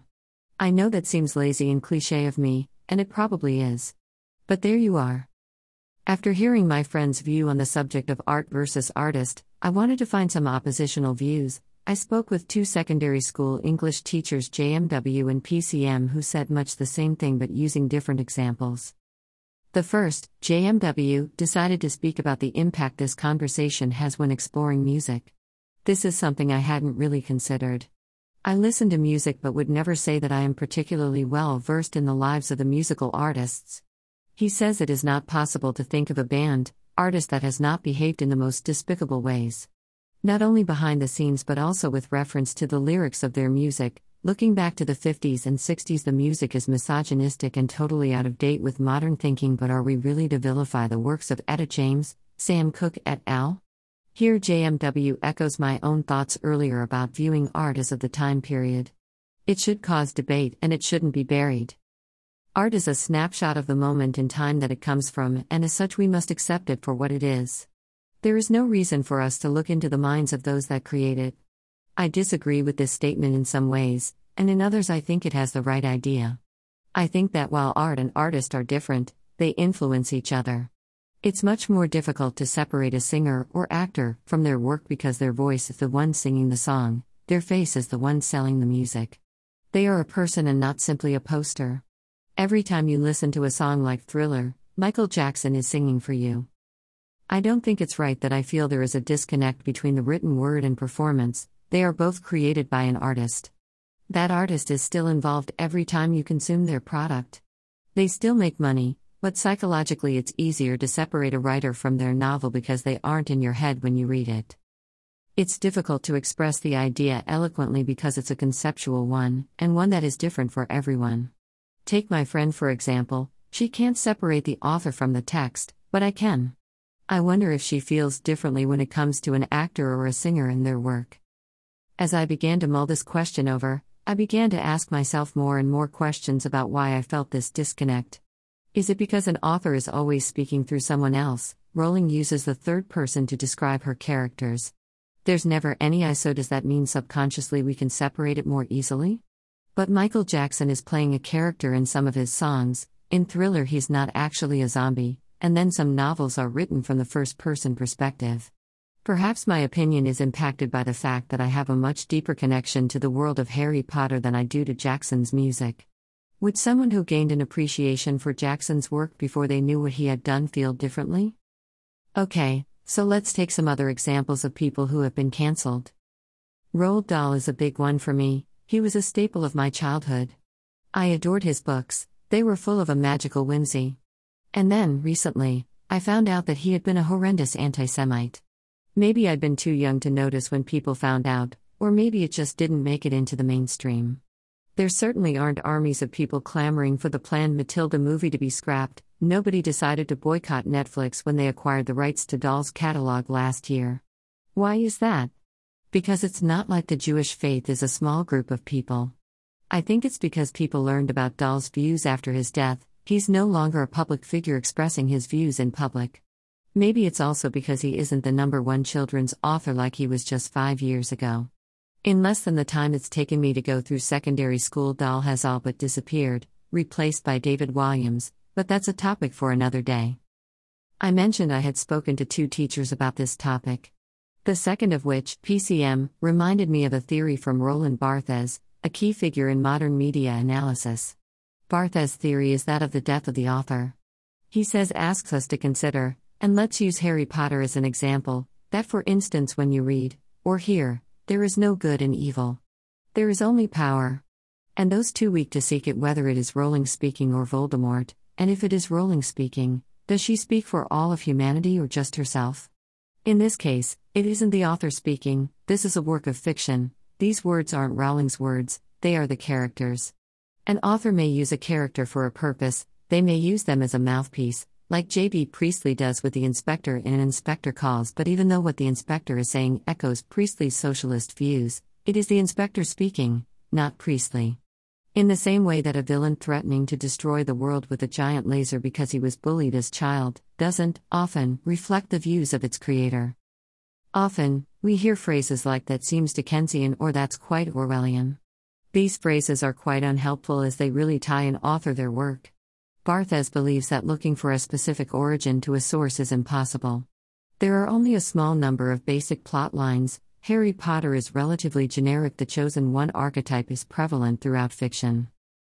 I 0.61 0.71
know 0.71 0.89
that 0.91 1.09
seems 1.09 1.35
lazy 1.35 1.73
and 1.73 1.83
cliche 1.83 2.27
of 2.27 2.39
me, 2.39 2.69
and 2.89 3.01
it 3.01 3.11
probably 3.11 3.61
is. 3.63 3.97
But 4.47 4.63
there 4.63 4.77
you 4.77 4.97
are. 4.97 5.27
After 6.05 6.33
hearing 6.33 6.67
my 6.67 6.83
friend's 6.83 7.21
view 7.21 7.49
on 7.49 7.59
the 7.59 7.65
subject 7.65 8.11
of 8.11 8.21
art 8.27 8.49
versus 8.51 8.91
artist, 8.97 9.45
I 9.63 9.71
wanted 9.71 10.01
to 10.01 10.07
find 10.07 10.33
some 10.33 10.49
oppositional 10.49 11.15
views. 11.15 11.61
I 11.87 11.95
spoke 11.95 12.29
with 12.29 12.49
two 12.49 12.65
secondary 12.65 13.21
school 13.21 13.61
English 13.63 14.03
teachers, 14.03 14.51
JMW 14.51 15.31
and 15.31 15.45
PCM, 15.45 16.11
who 16.11 16.21
said 16.21 16.51
much 16.51 16.75
the 16.75 16.87
same 16.87 17.15
thing 17.15 17.39
but 17.39 17.51
using 17.51 17.87
different 17.87 18.19
examples. 18.21 18.95
The 19.75 19.85
first, 19.85 20.29
JMW, 20.43 21.37
decided 21.37 21.81
to 21.83 21.91
speak 21.91 22.19
about 22.19 22.41
the 22.41 22.57
impact 22.59 22.99
this 22.99 23.15
conversation 23.15 23.93
has 23.93 24.19
when 24.19 24.33
exploring 24.33 24.85
music. 24.85 25.33
This 25.85 26.05
is 26.05 26.19
something 26.19 26.51
I 26.51 26.59
hadn't 26.59 26.97
really 26.97 27.23
considered. 27.23 27.87
I 28.45 28.57
listen 28.57 28.91
to 28.91 28.99
music 28.99 29.39
but 29.41 29.55
would 29.55 29.71
never 29.71 29.95
say 29.95 30.19
that 30.19 30.33
I 30.33 30.41
am 30.41 30.55
particularly 30.55 31.25
well 31.25 31.61
versed 31.61 31.95
in 31.95 32.07
the 32.07 32.15
lives 32.15 32.51
of 32.51 32.59
the 32.59 32.65
musical 32.65 33.11
artists. 33.15 33.83
He 34.35 34.49
says 34.49 34.81
it 34.81 34.91
is 34.91 35.05
not 35.05 35.27
possible 35.27 35.73
to 35.73 35.85
think 35.85 36.11
of 36.11 36.19
a 36.19 36.25
band, 36.25 36.73
artist 36.99 37.31
that 37.31 37.43
has 37.43 37.61
not 37.61 37.83
behaved 37.83 38.23
in 38.23 38.29
the 38.29 38.37
most 38.37 38.65
despicable 38.65 39.23
ways. 39.23 39.69
Not 40.23 40.43
only 40.43 40.65
behind 40.65 41.01
the 41.03 41.09
scenes 41.09 41.45
but 41.45 41.59
also 41.59 41.91
with 41.91 42.11
reference 42.13 42.55
to 42.55 42.67
the 42.67 42.79
lyrics 42.79 43.23
of 43.23 43.33
their 43.33 43.51
music, 43.51 44.03
Looking 44.25 44.55
back 44.55 44.77
to 44.77 44.85
the 44.85 44.95
50s 44.95 45.47
and 45.47 45.59
60s, 45.59 46.05
the 46.05 46.13
music 46.13 46.55
is 46.55 46.69
misogynistic 46.69 47.57
and 47.57 47.69
totally 47.69 48.15
out 48.15 48.25
of 48.25 48.39
date 48.39 48.61
with 48.61 48.79
modern 48.79 49.17
thinking, 49.17 49.57
but 49.57 49.69
are 49.69 49.83
we 49.83 49.97
really 49.97 50.29
to 50.29 50.39
vilify 50.39 50.87
the 50.87 51.01
works 51.01 51.33
of 51.33 51.41
Etta 51.49 51.67
James, 51.67 52.15
Sam 52.37 52.71
Cooke 52.71 52.99
et 53.05 53.21
al.? 53.27 53.61
Here, 54.13 54.39
JMW 54.39 55.19
echoes 55.25 55.59
my 55.59 55.81
own 55.83 56.05
thoughts 56.05 56.39
earlier 56.45 56.83
about 56.83 57.17
viewing 57.17 57.51
art 57.53 57.79
as 57.79 57.91
of 57.91 57.99
the 57.99 58.09
time 58.09 58.43
period. 58.43 58.93
It 59.45 59.59
should 59.59 59.83
cause 59.83 60.13
debate 60.13 60.57
and 60.63 60.73
it 60.73 60.85
shouldn't 60.85 61.15
be 61.15 61.25
buried. 61.25 61.75
Art 62.55 62.75
is 62.75 62.87
a 62.87 62.95
snapshot 62.95 63.57
of 63.57 63.67
the 63.67 63.75
moment 63.75 64.19
in 64.19 64.29
time 64.29 64.61
that 64.61 64.71
it 64.71 64.83
comes 64.83 65.09
from, 65.09 65.47
and 65.51 65.65
as 65.65 65.73
such, 65.73 65.97
we 65.97 66.07
must 66.07 66.31
accept 66.31 66.69
it 66.69 66.83
for 66.83 66.93
what 66.93 67.11
it 67.11 67.23
is. 67.23 67.67
There 68.21 68.37
is 68.37 68.51
no 68.51 68.63
reason 68.63 69.03
for 69.03 69.23
us 69.23 69.39
to 69.39 69.49
look 69.49 69.71
into 69.71 69.89
the 69.89 69.97
minds 69.97 70.35
of 70.35 70.43
those 70.43 70.67
that 70.67 70.85
create 70.85 71.17
it. 71.17 71.35
I 71.97 72.09
disagree 72.09 72.61
with 72.61 72.77
this 72.77 72.93
statement 72.93 73.35
in 73.35 73.47
some 73.47 73.71
ways, 73.71 74.15
and 74.37 74.51
in 74.51 74.61
others, 74.61 74.91
I 74.91 75.01
think 75.01 75.25
it 75.25 75.33
has 75.33 75.53
the 75.53 75.63
right 75.63 75.83
idea. 75.83 76.41
I 76.95 77.07
think 77.07 77.33
that 77.33 77.51
while 77.51 77.73
art 77.75 77.99
and 77.99 78.13
artist 78.15 78.55
are 78.55 78.63
different, 78.63 79.15
they 79.39 79.49
influence 79.51 80.13
each 80.13 80.31
other. 80.31 80.69
It's 81.23 81.43
much 81.43 81.71
more 81.71 81.87
difficult 81.87 82.37
to 82.37 82.45
separate 82.45 82.93
a 82.93 83.01
singer 83.01 83.47
or 83.55 83.67
actor 83.73 84.19
from 84.27 84.43
their 84.43 84.59
work 84.59 84.87
because 84.89 85.17
their 85.17 85.33
voice 85.33 85.71
is 85.71 85.79
the 85.79 85.89
one 85.89 86.13
singing 86.13 86.51
the 86.51 86.59
song, 86.59 87.05
their 87.29 87.41
face 87.41 87.77
is 87.77 87.89
the 87.89 87.99
one 87.99 88.21
selling 88.21 88.61
the 88.61 88.67
music. 88.67 89.21
They 89.71 89.87
are 89.87 90.01
a 90.01 90.05
person 90.05 90.47
and 90.47 90.61
not 90.61 90.83
simply 90.83 91.15
a 91.15 91.21
poster. 91.21 91.83
Every 92.39 92.63
time 92.63 92.89
you 92.89 92.99
listen 92.99 93.31
to 93.33 93.45
a 93.45 93.51
song 93.51 93.83
like 93.83 94.05
Thriller, 94.05 94.55
Michael 94.75 95.07
Jackson 95.07 95.55
is 95.55 95.69
singing 95.69 96.01
for 96.01 96.15
you. 96.15 96.47
I 97.29 97.41
don't 97.41 97.61
think 97.61 97.81
it's 97.81 97.99
right 97.99 98.19
that 98.23 98.33
I 98.33 98.41
feel 98.41 98.69
there 98.69 98.83
is 98.83 98.95
a 98.95 99.03
disconnect 99.03 99.65
between 99.65 99.97
the 99.97 100.03
written 100.03 100.39
word 100.39 100.65
and 100.65 100.77
performance, 100.77 101.49
they 101.69 101.85
are 101.85 101.93
both 101.93 102.23
created 102.23 102.71
by 102.71 102.85
an 102.85 102.97
artist. 102.97 103.51
That 104.09 104.31
artist 104.31 104.71
is 104.71 104.81
still 104.81 105.09
involved 105.09 105.53
every 105.59 105.85
time 105.85 106.15
you 106.15 106.25
consume 106.25 106.65
their 106.65 106.81
product. 106.81 107.43
They 107.95 108.09
still 108.09 108.35
make 108.35 108.59
money, 108.59 108.97
but 109.21 109.37
psychologically 109.37 110.17
it's 110.17 110.33
easier 110.39 110.79
to 110.79 110.89
separate 110.89 111.35
a 111.35 111.39
writer 111.39 111.75
from 111.75 111.99
their 111.99 112.15
novel 112.15 112.49
because 112.49 112.83
they 112.83 112.99
aren't 113.05 113.31
in 113.31 113.43
your 113.43 113.53
head 113.53 113.83
when 113.83 113.95
you 113.95 114.07
read 114.07 114.29
it. 114.29 114.57
It's 115.37 115.59
difficult 115.59 116.03
to 116.05 116.15
express 116.15 116.59
the 116.59 116.77
idea 116.77 117.25
eloquently 117.27 117.83
because 117.83 118.17
it's 118.17 118.31
a 118.31 118.37
conceptual 118.37 119.07
one, 119.07 119.49
and 119.59 119.75
one 119.75 119.91
that 119.91 120.03
is 120.03 120.17
different 120.17 120.51
for 120.51 120.67
everyone. 120.71 121.31
Take 121.85 122.11
my 122.11 122.25
friend 122.25 122.55
for 122.55 122.71
example, 122.71 123.31
she 123.51 123.69
can't 123.69 123.99
separate 123.99 124.45
the 124.45 124.59
author 124.63 124.93
from 124.93 125.13
the 125.13 125.23
text, 125.23 125.75
but 125.91 126.03
I 126.03 126.11
can. 126.11 126.57
I 127.09 127.21
wonder 127.21 127.53
if 127.53 127.61
she 127.61 127.81
feels 127.81 128.21
differently 128.21 128.65
when 128.65 128.81
it 128.81 128.91
comes 128.91 129.21
to 129.23 129.35
an 129.35 129.47
actor 129.53 129.93
or 129.93 130.07
a 130.07 130.13
singer 130.13 130.49
and 130.49 130.65
their 130.65 130.81
work. 130.81 131.21
As 131.99 132.15
I 132.15 132.25
began 132.25 132.61
to 132.61 132.69
mull 132.69 132.87
this 132.87 133.03
question 133.03 133.49
over, 133.49 133.83
I 134.07 134.15
began 134.15 134.51
to 134.51 134.61
ask 134.61 134.91
myself 134.91 135.37
more 135.37 135.59
and 135.59 135.71
more 135.71 135.87
questions 135.87 136.47
about 136.47 136.71
why 136.71 136.97
I 136.97 137.03
felt 137.03 137.31
this 137.31 137.51
disconnect. 137.51 138.21
Is 138.75 138.89
it 138.89 138.97
because 138.97 139.29
an 139.29 139.39
author 139.43 139.75
is 139.75 139.89
always 139.89 140.25
speaking 140.25 140.65
through 140.65 140.81
someone 140.81 141.15
else? 141.15 141.55
Rowling 141.75 142.09
uses 142.09 142.45
the 142.45 142.55
third 142.55 142.89
person 142.89 143.27
to 143.27 143.37
describe 143.37 143.83
her 143.83 143.95
characters. 143.95 144.73
There's 145.25 145.45
never 145.45 145.77
any 145.81 146.05
I, 146.05 146.15
so 146.15 146.33
does 146.33 146.49
that 146.49 146.65
mean 146.65 146.87
subconsciously 146.87 147.63
we 147.63 147.75
can 147.75 147.91
separate 147.91 148.39
it 148.39 148.47
more 148.47 148.67
easily? 148.71 149.21
But 149.75 149.89
Michael 149.89 150.25
Jackson 150.25 150.69
is 150.69 150.83
playing 150.83 151.15
a 151.15 151.19
character 151.19 151.73
in 151.73 151.87
some 151.87 152.07
of 152.07 152.15
his 152.15 152.31
songs. 152.31 152.87
In 153.11 153.25
Thriller, 153.25 153.65
he's 153.65 153.89
not 153.89 154.11
actually 154.15 154.61
a 154.61 154.69
zombie, 154.69 155.19
and 155.41 155.57
then 155.57 155.71
some 155.71 155.95
novels 155.95 156.37
are 156.37 156.51
written 156.51 156.83
from 156.83 156.99
the 156.99 157.07
first 157.07 157.39
person 157.39 157.75
perspective. 157.75 158.53
Perhaps 159.03 159.47
my 159.47 159.61
opinion 159.61 160.07
is 160.07 160.21
impacted 160.21 160.71
by 160.71 160.83
the 160.83 160.93
fact 160.93 161.31
that 161.31 161.41
I 161.41 161.47
have 161.47 161.71
a 161.71 161.75
much 161.75 162.07
deeper 162.07 162.35
connection 162.35 162.87
to 162.89 162.99
the 162.99 163.09
world 163.09 163.39
of 163.39 163.49
Harry 163.49 163.83
Potter 163.83 164.21
than 164.21 164.35
I 164.35 164.45
do 164.45 164.63
to 164.67 164.75
Jackson's 164.75 165.33
music. 165.33 165.89
Would 166.39 166.59
someone 166.59 166.91
who 166.91 167.03
gained 167.03 167.33
an 167.33 167.41
appreciation 167.41 168.19
for 168.19 168.35
Jackson's 168.35 168.91
work 168.91 169.17
before 169.17 169.49
they 169.49 169.63
knew 169.63 169.81
what 169.81 169.93
he 169.93 170.05
had 170.05 170.23
done 170.23 170.49
feel 170.49 170.75
differently? 170.75 171.35
Okay, 172.15 172.67
so 172.85 173.05
let's 173.05 173.33
take 173.33 173.51
some 173.51 173.69
other 173.69 173.89
examples 173.89 174.45
of 174.45 174.55
people 174.55 174.89
who 174.89 175.01
have 175.01 175.15
been 175.15 175.31
cancelled. 175.31 175.93
Roald 176.75 177.07
Dahl 177.07 177.33
is 177.33 177.49
a 177.49 177.55
big 177.55 177.79
one 177.79 177.99
for 177.99 178.13
me, 178.13 178.45
he 178.67 178.81
was 178.81 178.97
a 178.97 179.03
staple 179.03 179.45
of 179.45 179.55
my 179.55 179.71
childhood. 179.71 180.31
I 180.95 181.07
adored 181.07 181.45
his 181.45 181.63
books, 181.63 182.07
they 182.31 182.43
were 182.43 182.57
full 182.57 182.81
of 182.81 182.89
a 182.89 182.95
magical 182.95 183.45
whimsy. 183.45 183.97
And 184.55 184.71
then, 184.71 185.03
recently, 185.03 185.67
I 185.91 186.01
found 186.01 186.29
out 186.29 186.47
that 186.47 186.59
he 186.59 186.73
had 186.73 186.83
been 186.83 186.97
a 186.97 187.03
horrendous 187.03 187.55
anti 187.57 187.87
Semite. 187.87 188.41
Maybe 188.97 189.29
I'd 189.29 189.41
been 189.41 189.57
too 189.57 189.73
young 189.73 190.01
to 190.01 190.11
notice 190.11 190.51
when 190.51 190.65
people 190.65 190.95
found 190.95 191.27
out, 191.27 191.57
or 191.81 191.91
maybe 191.91 192.25
it 192.25 192.33
just 192.33 192.57
didn't 192.57 192.83
make 192.83 193.05
it 193.05 193.13
into 193.13 193.37
the 193.37 193.45
mainstream. 193.45 194.21
There 194.77 194.89
certainly 194.89 195.37
aren't 195.37 195.65
armies 195.65 196.01
of 196.01 196.11
people 196.11 196.41
clamoring 196.41 196.97
for 196.97 197.11
the 197.11 197.19
planned 197.19 197.57
Matilda 197.57 197.99
movie 197.99 198.31
to 198.31 198.39
be 198.39 198.49
scrapped. 198.49 199.03
Nobody 199.21 199.61
decided 199.61 200.09
to 200.09 200.17
boycott 200.17 200.65
Netflix 200.65 201.27
when 201.27 201.37
they 201.37 201.49
acquired 201.49 201.87
the 201.87 201.95
rights 201.95 202.25
to 202.27 202.39
Dahl's 202.39 202.71
catalog 202.71 203.29
last 203.29 203.69
year. 203.69 204.03
Why 204.55 204.77
is 204.77 204.99
that? 204.99 205.29
Because 205.93 206.25
it's 206.25 206.41
not 206.41 206.71
like 206.71 206.87
the 206.87 206.97
Jewish 206.97 207.35
faith 207.35 207.69
is 207.69 207.83
a 207.83 207.87
small 207.87 208.25
group 208.25 208.51
of 208.51 208.65
people. 208.65 209.13
I 209.71 209.83
think 209.83 210.07
it's 210.07 210.17
because 210.17 210.51
people 210.51 210.83
learned 210.83 211.11
about 211.11 211.37
Dahl's 211.37 211.69
views 211.69 212.07
after 212.07 212.33
his 212.33 212.51
death, 212.51 212.87
he's 213.05 213.29
no 213.29 213.45
longer 213.45 213.83
a 213.83 213.87
public 213.87 214.25
figure 214.25 214.57
expressing 214.57 215.09
his 215.09 215.27
views 215.27 215.61
in 215.61 215.71
public. 215.71 216.23
Maybe 216.75 217.05
it's 217.05 217.21
also 217.21 217.51
because 217.51 217.83
he 217.83 217.99
isn't 217.99 218.25
the 218.25 218.33
number 218.33 218.63
one 218.63 218.85
children's 218.85 219.35
author 219.45 219.75
like 219.75 219.97
he 219.97 220.07
was 220.07 220.25
just 220.25 220.51
five 220.51 220.81
years 220.81 221.13
ago. 221.13 221.49
In 222.05 222.23
less 222.23 222.41
than 222.41 222.55
the 222.55 222.65
time 222.65 222.95
it's 222.95 223.11
taken 223.11 223.39
me 223.39 223.53
to 223.53 223.61
go 223.61 223.83
through 223.83 223.99
secondary 223.99 224.57
school, 224.57 224.95
Dahl 224.95 225.21
has 225.21 225.45
all 225.45 225.61
but 225.61 225.77
disappeared, 225.77 226.47
replaced 226.71 227.23
by 227.23 227.37
David 227.37 227.75
Walliams, 227.75 228.33
but 228.55 228.67
that's 228.67 228.89
a 228.89 228.95
topic 228.95 229.35
for 229.35 229.53
another 229.53 229.83
day. 229.83 230.17
I 231.03 231.11
mentioned 231.11 231.53
I 231.53 231.59
had 231.59 231.77
spoken 231.77 232.17
to 232.17 232.25
two 232.25 232.47
teachers 232.47 232.93
about 232.93 233.17
this 233.17 233.37
topic. 233.37 233.92
The 234.45 234.57
second 234.57 234.93
of 234.93 235.05
which, 235.05 235.41
PCM, 235.43 236.11
reminded 236.21 236.69
me 236.69 236.85
of 236.85 236.93
a 236.93 237.01
theory 237.01 237.37
from 237.37 237.63
Roland 237.63 238.01
Barthes, 238.01 238.61
a 238.83 238.89
key 238.89 239.13
figure 239.13 239.49
in 239.49 239.63
modern 239.63 239.97
media 239.97 240.33
analysis. 240.33 241.15
Barthes' 241.69 242.17
theory 242.17 242.51
is 242.51 242.65
that 242.65 242.83
of 242.83 242.91
the 242.91 243.01
death 243.01 243.29
of 243.29 243.35
the 243.35 243.49
author. 243.49 243.95
He 244.49 244.65
says 244.65 244.91
asks 244.97 245.33
us 245.33 245.47
to 245.47 245.57
consider, 245.57 246.17
and 246.41 246.57
let's 246.57 246.81
use 246.81 246.99
Harry 246.99 247.25
Potter 247.25 247.61
as 247.61 247.77
an 247.77 247.85
example, 247.85 248.49
that 248.73 248.85
for 248.85 249.05
instance 249.07 249.57
when 249.57 249.71
you 249.71 249.85
read, 249.85 250.17
or 250.43 250.59
hear, 250.59 251.03
there 251.27 251.45
is 251.45 251.57
no 251.57 251.77
good 251.77 252.03
and 252.03 252.13
evil. 252.13 252.59
There 253.15 253.29
is 253.29 253.43
only 253.43 253.69
power. 253.69 254.25
And 254.77 254.91
those 254.91 255.13
too 255.13 255.31
weak 255.31 255.51
to 255.51 255.61
seek 255.61 255.87
it 255.87 255.97
whether 255.97 256.29
it 256.29 256.37
is 256.37 256.57
Rowling 256.57 256.87
speaking 256.87 257.33
or 257.33 257.47
Voldemort, 257.47 258.13
and 258.37 258.51
if 258.51 258.65
it 258.65 258.73
is 258.73 258.91
Rowling 258.91 259.23
speaking, 259.23 259.85
does 260.09 260.21
she 260.21 260.35
speak 260.35 260.67
for 260.67 260.93
all 260.93 261.13
of 261.13 261.21
humanity 261.21 261.79
or 261.79 261.87
just 261.87 262.17
herself? 262.17 262.69
In 263.25 263.39
this 263.39 263.55
case, 263.55 263.97
it 264.15 264.27
isn't 264.27 264.51
the 264.51 264.67
author 264.67 264.91
speaking, 264.91 265.49
this 265.69 265.87
is 265.87 265.97
a 265.97 266.03
work 266.03 266.27
of 266.27 266.37
fiction. 266.37 266.91
These 267.19 267.43
words 267.45 267.73
aren't 267.73 267.97
Rowling's 267.97 268.39
words, 268.39 268.79
they 269.01 269.17
are 269.17 269.27
the 269.27 269.37
characters. 269.37 270.13
An 270.67 270.79
author 270.83 271.13
may 271.13 271.29
use 271.29 271.51
a 271.51 271.57
character 271.57 272.05
for 272.05 272.27
a 272.27 272.31
purpose, 272.31 272.87
they 273.09 273.23
may 273.23 273.37
use 273.37 273.65
them 273.65 273.81
as 273.81 273.95
a 273.95 273.99
mouthpiece, 273.99 274.67
like 274.91 275.09
J.B. 275.09 275.47
Priestley 275.47 275.95
does 275.95 276.23
with 276.23 276.35
the 276.35 276.45
inspector 276.45 276.99
in 276.99 277.15
an 277.15 277.21
inspector 277.21 277.73
calls, 277.73 278.13
but 278.13 278.29
even 278.29 278.49
though 278.49 278.61
what 278.61 278.77
the 278.77 278.87
inspector 278.87 279.39
is 279.39 279.51
saying 279.51 279.81
echoes 279.87 280.21
Priestley's 280.21 280.77
socialist 280.77 281.39
views, 281.39 281.81
it 282.05 282.15
is 282.15 282.27
the 282.27 282.39
inspector 282.39 282.85
speaking, 282.85 283.47
not 283.71 283.97
Priestley. 283.97 284.59
In 285.15 285.29
the 285.29 285.37
same 285.37 285.65
way 285.65 285.81
that 285.81 285.97
a 285.97 286.03
villain 286.03 286.37
threatening 286.37 286.85
to 286.87 286.99
destroy 286.99 287.45
the 287.45 287.55
world 287.55 287.87
with 287.89 288.03
a 288.03 288.07
giant 288.07 288.47
laser 288.47 288.79
because 288.79 289.13
he 289.13 289.19
was 289.19 289.39
bullied 289.39 289.75
as 289.75 289.89
a 289.89 289.93
child 289.93 290.43
doesn't 290.59 291.01
often 291.11 291.61
reflect 291.65 292.11
the 292.11 292.19
views 292.19 292.53
of 292.53 292.63
its 292.63 292.77
creator. 292.77 293.37
Often, 294.15 294.67
we 294.83 294.97
hear 294.97 295.17
phrases 295.17 295.65
like 295.65 295.87
that 295.87 296.05
seems 296.05 296.35
Dickensian 296.35 296.97
or 296.99 297.13
that's 297.13 297.39
quite 297.39 297.73
Orwellian. 297.73 298.37
These 298.93 299.17
phrases 299.17 299.63
are 299.63 299.73
quite 299.73 300.05
unhelpful 300.05 300.61
as 300.61 300.77
they 300.77 300.91
really 300.91 301.19
tie 301.19 301.45
an 301.45 301.57
author 301.57 301.95
their 301.95 302.11
work. 302.11 302.53
Barthes 303.05 303.49
believes 303.49 303.89
that 303.89 304.05
looking 304.05 304.37
for 304.37 304.53
a 304.53 304.59
specific 304.59 305.15
origin 305.15 305.63
to 305.63 305.73
a 305.73 305.81
source 305.81 306.21
is 306.21 306.31
impossible. 306.31 307.07
There 307.59 307.83
are 307.83 307.89
only 307.89 308.15
a 308.15 308.21
small 308.21 308.55
number 308.55 308.93
of 308.93 309.07
basic 309.07 309.45
plot 309.45 309.73
lines, 309.73 310.21
Harry 310.43 310.75
Potter 310.75 311.15
is 311.15 311.35
relatively 311.35 311.89
generic, 311.89 312.37
the 312.37 312.45
chosen 312.45 312.93
one 312.93 313.11
archetype 313.15 313.71
is 313.71 313.85
prevalent 313.85 314.43
throughout 314.43 314.75
fiction. 314.75 315.29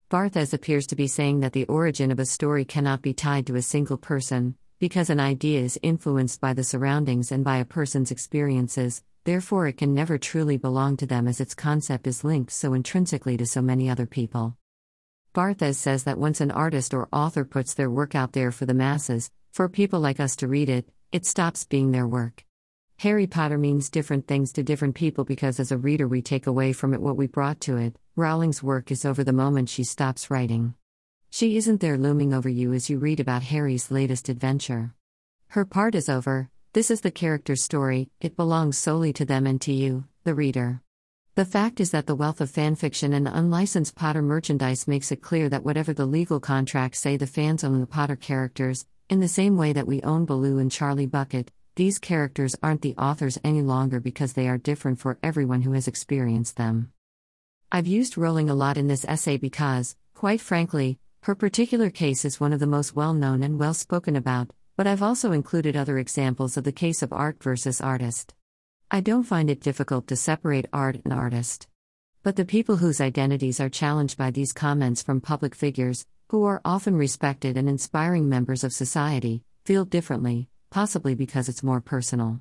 Barthes 0.10 0.54
appears 0.54 0.86
to 0.88 0.96
be 0.96 1.08
saying 1.08 1.40
that 1.40 1.54
the 1.54 1.66
origin 1.66 2.12
of 2.12 2.20
a 2.20 2.26
story 2.26 2.66
cannot 2.66 3.02
be 3.02 3.16
tied 3.16 3.48
to 3.48 3.56
a 3.56 3.64
single 3.64 3.98
person, 3.98 4.56
because 4.80 5.10
an 5.10 5.20
idea 5.20 5.62
is 5.62 5.80
influenced 5.82 6.40
by 6.40 6.54
the 6.54 6.64
surroundings 6.64 7.32
and 7.32 7.44
by 7.44 7.58
a 7.58 7.66
person's 7.66 8.12
experiences, 8.12 9.04
therefore, 9.24 9.68
it 9.68 9.78
can 9.78 9.94
never 9.94 10.18
truly 10.18 10.58
belong 10.58 10.96
to 10.98 11.08
them 11.08 11.28
as 11.28 11.42
its 11.42 11.56
concept 11.56 12.06
is 12.06 12.24
linked 12.24 12.52
so 12.52 12.74
intrinsically 12.74 13.38
to 13.38 13.46
so 13.46 13.62
many 13.62 13.90
other 13.90 14.06
people. 14.06 14.56
Barthes 15.34 15.78
says 15.78 16.04
that 16.04 16.20
once 16.20 16.42
an 16.42 16.52
artist 16.52 16.94
or 16.94 17.10
author 17.12 17.44
puts 17.44 17.74
their 17.74 17.90
work 17.90 18.14
out 18.14 18.34
there 18.34 18.52
for 18.52 18.66
the 18.66 18.74
masses, 18.74 19.32
for 19.52 19.68
people 19.68 20.00
like 20.00 20.20
us 20.20 20.36
to 20.38 20.48
read 20.48 20.70
it, 20.70 20.88
it 21.12 21.26
stops 21.26 21.66
being 21.66 21.92
their 21.92 22.08
work. 22.08 22.44
Harry 22.98 23.28
Potter 23.28 23.58
means 23.58 23.90
different 23.90 24.28
things 24.28 24.52
to 24.54 24.64
different 24.64 24.96
people 24.96 25.24
because 25.24 25.60
as 25.60 25.72
a 25.72 25.78
reader 25.78 26.08
we 26.08 26.22
take 26.22 26.48
away 26.48 26.74
from 26.74 26.94
it 26.94 27.02
what 27.02 27.18
we 27.18 27.28
brought 27.28 27.62
to 27.62 27.78
it. 27.78 27.96
Rowling's 28.16 28.64
work 28.64 28.92
is 28.92 29.06
over 29.06 29.24
the 29.24 29.34
moment 29.34 29.70
she 29.70 29.84
stops 29.84 30.32
writing. 30.32 30.74
She 31.38 31.56
isn't 31.56 31.82
there 31.82 32.00
looming 32.00 32.34
over 32.34 32.50
you 32.50 32.74
as 32.74 32.90
you 32.90 32.98
read 32.98 33.20
about 33.20 33.44
Harry's 33.44 33.92
latest 33.92 34.28
adventure. 34.28 34.96
Her 35.50 35.66
part 35.66 35.94
is 35.94 36.10
over, 36.10 36.50
this 36.74 36.90
is 36.90 37.02
the 37.02 37.12
character's 37.12 37.62
story, 37.62 38.10
it 38.20 38.36
belongs 38.36 38.76
solely 38.76 39.14
to 39.14 39.24
them 39.24 39.46
and 39.46 39.62
to 39.62 39.72
you, 39.72 40.06
the 40.24 40.34
reader. 40.34 40.82
The 41.36 41.46
fact 41.46 41.80
is 41.80 41.92
that 41.92 42.08
the 42.08 42.16
wealth 42.16 42.42
of 42.42 42.50
fanfiction 42.50 43.14
and 43.14 43.28
unlicensed 43.28 43.94
Potter 43.94 44.24
merchandise 44.24 44.88
makes 44.88 45.12
it 45.12 45.22
clear 45.22 45.48
that 45.50 45.64
whatever 45.64 45.94
the 45.94 46.08
legal 46.08 46.40
contracts 46.40 46.98
say 46.98 47.18
the 47.18 47.28
fans 47.28 47.64
own 47.64 47.82
the 47.82 47.86
Potter 47.86 48.16
characters, 48.16 48.88
in 49.08 49.20
the 49.20 49.28
same 49.28 49.58
way 49.58 49.74
that 49.74 49.86
we 49.86 50.02
own 50.02 50.26
Baloo 50.26 50.58
and 50.58 50.72
Charlie 50.72 51.06
Bucket, 51.06 51.52
these 51.76 52.00
characters 52.00 52.56
aren't 52.64 52.82
the 52.82 52.96
authors 52.96 53.38
any 53.44 53.62
longer 53.62 54.00
because 54.00 54.34
they 54.34 54.48
are 54.48 54.58
different 54.58 54.98
for 54.98 55.20
everyone 55.22 55.62
who 55.62 55.74
has 55.74 55.88
experienced 55.88 56.58
them. 56.58 56.92
I've 57.72 57.86
used 57.86 58.18
Rowling 58.18 58.50
a 58.50 58.56
lot 58.56 58.76
in 58.76 58.88
this 58.88 59.06
essay 59.06 59.38
because, 59.38 59.96
quite 60.16 60.42
frankly, 60.42 60.98
her 61.28 61.36
particular 61.36 61.90
case 61.90 62.24
is 62.24 62.40
one 62.40 62.54
of 62.54 62.62
the 62.62 62.66
most 62.66 62.96
well 62.96 63.14
known 63.14 63.44
and 63.44 63.60
well 63.60 63.74
spoken 63.74 64.16
about, 64.16 64.50
but 64.78 64.88
I've 64.88 65.04
also 65.04 65.34
included 65.34 65.76
other 65.76 65.98
examples 65.98 66.56
of 66.56 66.64
the 66.64 66.72
case 66.72 67.04
of 67.04 67.12
art 67.12 67.44
versus 67.44 67.82
artist. 67.82 68.34
I 68.90 69.02
don't 69.02 69.26
find 69.26 69.50
it 69.50 69.60
difficult 69.60 70.08
to 70.08 70.16
separate 70.16 70.68
art 70.72 71.02
and 71.04 71.12
artist. 71.12 71.68
But 72.24 72.38
the 72.38 72.46
people 72.46 72.78
whose 72.78 73.02
identities 73.02 73.60
are 73.60 73.68
challenged 73.68 74.18
by 74.18 74.32
these 74.32 74.54
comments 74.54 75.04
from 75.04 75.20
public 75.20 75.54
figures, 75.54 76.06
who 76.30 76.46
are 76.46 76.62
often 76.64 76.96
respected 76.96 77.58
and 77.58 77.68
inspiring 77.68 78.30
members 78.30 78.64
of 78.64 78.72
society, 78.72 79.44
feel 79.66 79.84
differently, 79.84 80.48
possibly 80.70 81.14
because 81.14 81.50
it's 81.50 81.62
more 81.62 81.82
personal. 81.82 82.40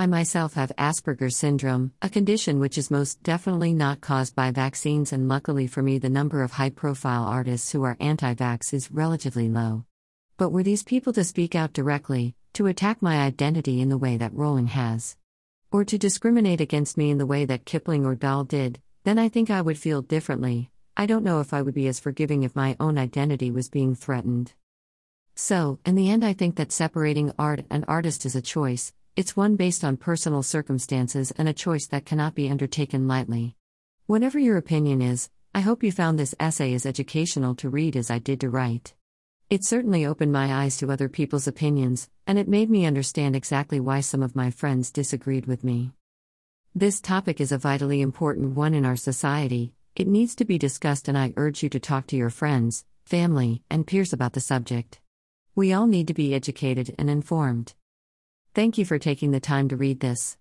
I 0.00 0.06
myself 0.06 0.54
have 0.54 0.70
Asperger's 0.78 1.34
syndrome, 1.34 1.90
a 2.00 2.08
condition 2.08 2.60
which 2.60 2.78
is 2.78 2.88
most 2.88 3.20
definitely 3.24 3.74
not 3.74 4.00
caused 4.00 4.36
by 4.36 4.52
vaccines, 4.52 5.12
and 5.12 5.28
luckily 5.28 5.66
for 5.66 5.82
me, 5.82 5.98
the 5.98 6.08
number 6.08 6.44
of 6.44 6.52
high 6.52 6.70
profile 6.70 7.24
artists 7.24 7.72
who 7.72 7.82
are 7.82 7.96
anti 7.98 8.32
vax 8.32 8.72
is 8.72 8.92
relatively 8.92 9.48
low. 9.48 9.86
But 10.36 10.50
were 10.50 10.62
these 10.62 10.84
people 10.84 11.12
to 11.14 11.24
speak 11.24 11.56
out 11.56 11.72
directly, 11.72 12.36
to 12.52 12.68
attack 12.68 13.02
my 13.02 13.22
identity 13.22 13.80
in 13.80 13.88
the 13.88 13.98
way 13.98 14.16
that 14.16 14.32
Rowling 14.32 14.68
has, 14.68 15.16
or 15.72 15.84
to 15.86 15.98
discriminate 15.98 16.60
against 16.60 16.96
me 16.96 17.10
in 17.10 17.18
the 17.18 17.26
way 17.26 17.44
that 17.46 17.64
Kipling 17.64 18.06
or 18.06 18.14
Dahl 18.14 18.44
did, 18.44 18.80
then 19.02 19.18
I 19.18 19.28
think 19.28 19.50
I 19.50 19.62
would 19.62 19.78
feel 19.78 20.02
differently. 20.02 20.70
I 20.96 21.06
don't 21.06 21.24
know 21.24 21.40
if 21.40 21.52
I 21.52 21.60
would 21.62 21.74
be 21.74 21.88
as 21.88 21.98
forgiving 21.98 22.44
if 22.44 22.54
my 22.54 22.76
own 22.78 22.98
identity 22.98 23.50
was 23.50 23.68
being 23.68 23.96
threatened. 23.96 24.52
So, 25.34 25.80
in 25.84 25.96
the 25.96 26.08
end, 26.08 26.24
I 26.24 26.34
think 26.34 26.54
that 26.54 26.70
separating 26.70 27.32
art 27.36 27.64
and 27.68 27.84
artist 27.88 28.24
is 28.24 28.36
a 28.36 28.42
choice, 28.42 28.92
it's 29.18 29.36
one 29.36 29.56
based 29.56 29.82
on 29.82 29.96
personal 29.96 30.44
circumstances 30.44 31.32
and 31.32 31.48
a 31.48 31.52
choice 31.52 31.88
that 31.88 32.04
cannot 32.04 32.36
be 32.36 32.48
undertaken 32.48 33.08
lightly. 33.08 33.56
Whatever 34.06 34.38
your 34.38 34.56
opinion 34.56 35.02
is, 35.02 35.28
I 35.52 35.58
hope 35.58 35.82
you 35.82 35.90
found 35.90 36.20
this 36.20 36.36
essay 36.38 36.72
as 36.72 36.86
educational 36.86 37.56
to 37.56 37.68
read 37.68 37.96
as 37.96 38.12
I 38.12 38.20
did 38.20 38.38
to 38.42 38.48
write. 38.48 38.94
It 39.50 39.64
certainly 39.64 40.06
opened 40.06 40.30
my 40.30 40.62
eyes 40.62 40.76
to 40.76 40.92
other 40.92 41.08
people's 41.08 41.48
opinions, 41.48 42.08
and 42.28 42.38
it 42.38 42.46
made 42.46 42.70
me 42.70 42.86
understand 42.86 43.34
exactly 43.34 43.80
why 43.80 44.02
some 44.02 44.22
of 44.22 44.36
my 44.36 44.52
friends 44.52 44.92
disagreed 44.92 45.46
with 45.46 45.64
me. 45.64 45.90
This 46.72 47.00
topic 47.00 47.40
is 47.40 47.50
a 47.50 47.58
vitally 47.58 48.00
important 48.00 48.54
one 48.54 48.72
in 48.72 48.86
our 48.86 48.94
society, 48.94 49.72
It 49.96 50.06
needs 50.06 50.36
to 50.36 50.44
be 50.44 50.58
discussed, 50.58 51.08
and 51.08 51.18
I 51.18 51.34
urge 51.36 51.64
you 51.64 51.68
to 51.70 51.80
talk 51.80 52.06
to 52.06 52.16
your 52.16 52.30
friends, 52.30 52.84
family, 53.04 53.64
and 53.68 53.84
peers 53.84 54.12
about 54.12 54.34
the 54.34 54.40
subject. 54.40 55.00
We 55.56 55.72
all 55.72 55.88
need 55.88 56.06
to 56.06 56.14
be 56.14 56.36
educated 56.36 56.94
and 56.96 57.10
informed. 57.10 57.74
Thank 58.58 58.76
you 58.76 58.84
for 58.84 58.98
taking 58.98 59.30
the 59.30 59.38
time 59.38 59.68
to 59.68 59.76
read 59.76 60.00
this. 60.00 60.36